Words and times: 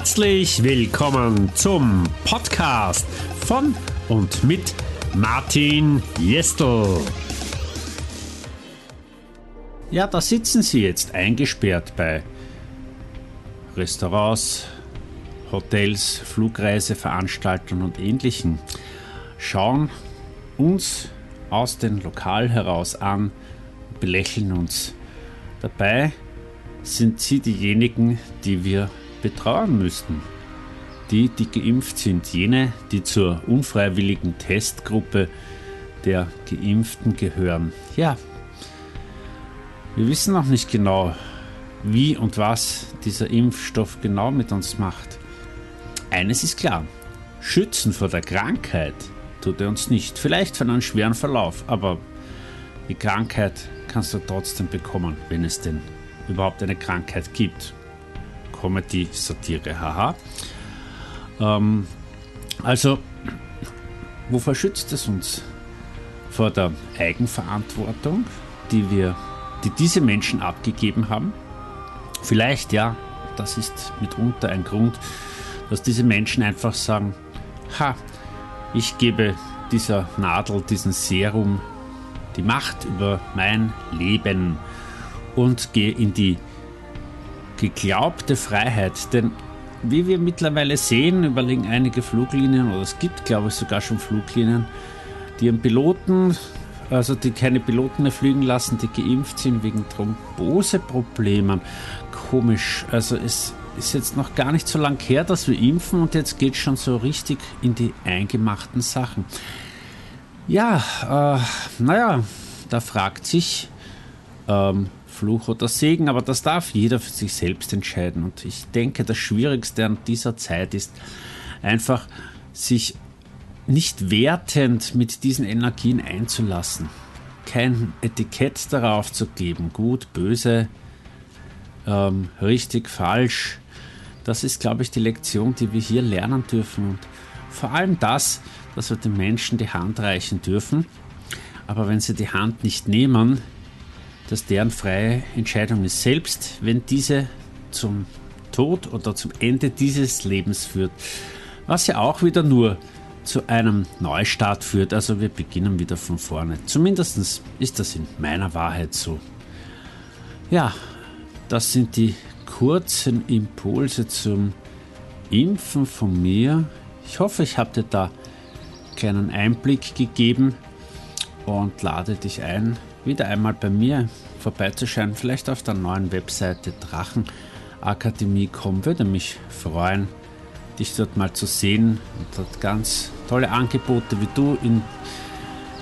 Herzlich 0.00 0.62
willkommen 0.62 1.54
zum 1.54 2.04
Podcast 2.24 3.06
von 3.46 3.74
und 4.08 4.42
mit 4.44 4.74
Martin 5.14 6.02
Jestel. 6.18 7.02
Ja, 9.90 10.06
da 10.06 10.22
sitzen 10.22 10.62
Sie 10.62 10.84
jetzt 10.84 11.14
eingesperrt 11.14 11.92
bei 11.98 12.22
Restaurants, 13.76 14.64
Hotels, 15.52 16.16
Flugreiseveranstaltern 16.16 17.82
und 17.82 17.98
ähnlichen. 18.00 18.58
Schauen 19.36 19.90
uns 20.56 21.10
aus 21.50 21.76
dem 21.76 22.00
Lokal 22.00 22.48
heraus 22.48 22.94
an, 22.94 23.32
belächeln 24.00 24.52
uns. 24.52 24.94
Dabei 25.60 26.12
sind 26.82 27.20
sie 27.20 27.40
diejenigen, 27.40 28.18
die 28.44 28.64
wir 28.64 28.88
betrauern 29.22 29.78
müssten. 29.78 30.20
Die, 31.10 31.28
die 31.28 31.50
geimpft 31.50 31.98
sind, 31.98 32.26
jene, 32.32 32.72
die 32.92 33.02
zur 33.02 33.42
unfreiwilligen 33.46 34.38
Testgruppe 34.38 35.28
der 36.04 36.28
Geimpften 36.48 37.16
gehören. 37.16 37.72
Ja, 37.96 38.16
wir 39.96 40.06
wissen 40.06 40.34
noch 40.34 40.46
nicht 40.46 40.70
genau, 40.70 41.14
wie 41.82 42.16
und 42.16 42.38
was 42.38 42.86
dieser 43.04 43.28
Impfstoff 43.28 43.98
genau 44.00 44.30
mit 44.30 44.52
uns 44.52 44.78
macht. 44.78 45.18
Eines 46.10 46.44
ist 46.44 46.58
klar, 46.58 46.84
schützen 47.40 47.92
vor 47.92 48.08
der 48.08 48.20
Krankheit 48.20 48.94
tut 49.40 49.60
er 49.60 49.68
uns 49.68 49.90
nicht. 49.90 50.18
Vielleicht 50.18 50.56
von 50.56 50.70
einem 50.70 50.80
schweren 50.80 51.14
Verlauf, 51.14 51.64
aber 51.66 51.98
die 52.88 52.94
Krankheit 52.94 53.68
kannst 53.88 54.14
du 54.14 54.18
trotzdem 54.18 54.68
bekommen, 54.68 55.16
wenn 55.28 55.44
es 55.44 55.60
denn 55.60 55.80
überhaupt 56.28 56.62
eine 56.62 56.76
Krankheit 56.76 57.32
gibt. 57.34 57.74
Comedy-Satire, 58.60 59.78
haha. 59.78 60.14
Ähm, 61.40 61.86
also, 62.62 62.98
wovor 64.28 64.54
schützt 64.54 64.92
es 64.92 65.08
uns? 65.08 65.42
Vor 66.30 66.50
der 66.50 66.72
Eigenverantwortung, 66.98 68.24
die 68.70 68.90
wir, 68.90 69.16
die 69.64 69.70
diese 69.70 70.00
Menschen 70.00 70.42
abgegeben 70.42 71.08
haben? 71.08 71.32
Vielleicht 72.22 72.72
ja, 72.72 72.96
das 73.36 73.58
ist 73.58 73.92
mitunter 74.00 74.50
ein 74.50 74.64
Grund, 74.64 74.98
dass 75.70 75.82
diese 75.82 76.04
Menschen 76.04 76.42
einfach 76.42 76.74
sagen, 76.74 77.14
ha, 77.78 77.94
ich 78.74 78.98
gebe 78.98 79.34
dieser 79.72 80.08
Nadel, 80.16 80.62
diesem 80.62 80.92
Serum 80.92 81.60
die 82.36 82.42
Macht 82.42 82.84
über 82.84 83.20
mein 83.34 83.72
Leben 83.92 84.56
und 85.36 85.72
gehe 85.72 85.92
in 85.92 86.12
die 86.14 86.38
geglaubte 87.60 88.36
Freiheit. 88.36 89.12
Denn 89.12 89.32
wie 89.82 90.06
wir 90.06 90.18
mittlerweile 90.18 90.76
sehen, 90.76 91.24
überlegen 91.24 91.66
einige 91.66 92.02
Fluglinien, 92.02 92.72
oder 92.72 92.82
es 92.82 92.98
gibt, 92.98 93.24
glaube 93.24 93.48
ich, 93.48 93.54
sogar 93.54 93.80
schon 93.80 93.98
Fluglinien, 93.98 94.66
die 95.38 95.46
ihren 95.46 95.60
Piloten, 95.60 96.36
also 96.90 97.14
die 97.14 97.30
keine 97.30 97.60
Piloten 97.60 98.02
mehr 98.02 98.12
fliegen 98.12 98.42
lassen, 98.42 98.78
die 98.78 98.88
geimpft 98.88 99.38
sind 99.38 99.62
wegen 99.62 99.84
Thromboseproblemen. 99.88 101.60
Komisch. 102.30 102.84
Also 102.90 103.16
es 103.16 103.54
ist 103.78 103.92
jetzt 103.92 104.16
noch 104.16 104.34
gar 104.34 104.52
nicht 104.52 104.66
so 104.66 104.78
lang 104.78 104.98
her, 105.00 105.24
dass 105.24 105.46
wir 105.46 105.58
impfen 105.58 106.02
und 106.02 106.14
jetzt 106.14 106.38
geht 106.38 106.54
es 106.54 106.58
schon 106.58 106.76
so 106.76 106.96
richtig 106.96 107.38
in 107.62 107.74
die 107.74 107.94
eingemachten 108.04 108.80
Sachen. 108.80 109.24
Ja, 110.48 111.38
äh, 111.38 111.82
naja, 111.82 112.24
da 112.68 112.80
fragt 112.80 113.24
sich, 113.26 113.68
ähm, 114.48 114.88
Fluch 115.10 115.48
oder 115.48 115.68
Segen, 115.68 116.08
aber 116.08 116.22
das 116.22 116.42
darf 116.42 116.70
jeder 116.70 116.98
für 117.00 117.10
sich 117.10 117.32
selbst 117.32 117.72
entscheiden. 117.72 118.24
Und 118.24 118.44
ich 118.44 118.66
denke, 118.74 119.04
das 119.04 119.18
Schwierigste 119.18 119.84
an 119.84 119.98
dieser 120.06 120.36
Zeit 120.36 120.74
ist 120.74 120.92
einfach, 121.62 122.06
sich 122.52 122.94
nicht 123.66 124.10
wertend 124.10 124.94
mit 124.94 125.22
diesen 125.22 125.44
Energien 125.44 126.00
einzulassen. 126.00 126.88
Kein 127.46 127.92
Etikett 128.00 128.72
darauf 128.72 129.12
zu 129.12 129.26
geben, 129.26 129.70
gut, 129.72 130.12
böse, 130.12 130.68
ähm, 131.86 132.28
richtig, 132.40 132.88
falsch. 132.88 133.58
Das 134.24 134.44
ist, 134.44 134.60
glaube 134.60 134.82
ich, 134.82 134.90
die 134.90 135.00
Lektion, 135.00 135.54
die 135.54 135.72
wir 135.72 135.80
hier 135.80 136.02
lernen 136.02 136.44
dürfen. 136.50 136.90
Und 136.90 136.98
vor 137.50 137.72
allem 137.72 137.98
das, 137.98 138.40
dass 138.76 138.90
wir 138.90 138.96
den 138.96 139.16
Menschen 139.16 139.58
die 139.58 139.68
Hand 139.68 140.00
reichen 140.00 140.42
dürfen. 140.42 140.86
Aber 141.66 141.88
wenn 141.88 142.00
sie 142.00 142.14
die 142.14 142.28
Hand 142.28 142.64
nicht 142.64 142.88
nehmen, 142.88 143.40
dass 144.30 144.46
deren 144.46 144.70
freie 144.70 145.22
Entscheidung 145.36 145.84
ist. 145.84 146.02
Selbst 146.02 146.58
wenn 146.62 146.86
diese 146.86 147.28
zum 147.72 148.06
Tod 148.52 148.92
oder 148.92 149.14
zum 149.14 149.32
Ende 149.40 149.70
dieses 149.70 150.24
Lebens 150.24 150.64
führt, 150.64 150.92
was 151.66 151.86
ja 151.88 151.98
auch 151.98 152.22
wieder 152.22 152.42
nur 152.42 152.78
zu 153.24 153.46
einem 153.48 153.86
Neustart 153.98 154.64
führt. 154.64 154.94
Also 154.94 155.20
wir 155.20 155.28
beginnen 155.28 155.78
wieder 155.78 155.96
von 155.96 156.18
vorne. 156.18 156.58
Zumindest 156.66 157.42
ist 157.58 157.78
das 157.78 157.96
in 157.96 158.06
meiner 158.18 158.54
Wahrheit 158.54 158.94
so. 158.94 159.18
Ja, 160.50 160.74
das 161.48 161.72
sind 161.72 161.96
die 161.96 162.14
kurzen 162.46 163.24
Impulse 163.28 164.08
zum 164.08 164.52
Impfen 165.30 165.86
von 165.86 166.20
mir. 166.20 166.64
Ich 167.06 167.20
hoffe, 167.20 167.42
ich 167.42 167.58
habe 167.58 167.70
dir 167.72 167.84
da 167.88 168.04
einen 168.04 168.96
kleinen 168.96 169.30
Einblick 169.30 169.94
gegeben 169.94 170.54
und 171.46 171.82
lade 171.82 172.14
dich 172.14 172.42
ein, 172.42 172.76
wieder 173.04 173.28
einmal 173.28 173.54
bei 173.54 173.70
mir 173.70 174.08
vorbeizuschauen, 174.38 175.14
vielleicht 175.14 175.48
auf 175.50 175.62
der 175.62 175.74
neuen 175.74 176.12
Webseite 176.12 176.72
Drachenakademie.com. 176.80 178.84
Würde 178.84 179.04
mich 179.04 179.38
freuen, 179.48 180.08
dich 180.78 180.94
dort 180.96 181.16
mal 181.16 181.32
zu 181.32 181.46
sehen 181.46 182.00
und 182.18 182.26
dort 182.36 182.60
ganz 182.60 183.10
tolle 183.28 183.50
Angebote, 183.50 184.20
wie 184.20 184.28
du 184.34 184.58
in 184.62 184.82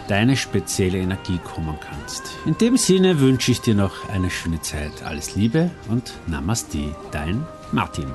deine 0.08 0.36
spezielle 0.36 0.98
Energie 0.98 1.38
kommen 1.38 1.78
kannst. 1.80 2.22
In 2.46 2.56
dem 2.58 2.76
Sinne 2.76 3.20
wünsche 3.20 3.52
ich 3.52 3.60
dir 3.60 3.74
noch 3.74 4.08
eine 4.08 4.30
schöne 4.30 4.60
Zeit. 4.62 5.02
Alles 5.04 5.36
Liebe 5.36 5.70
und 5.88 6.14
Namaste, 6.26 6.94
dein 7.12 7.46
Martin. 7.72 8.06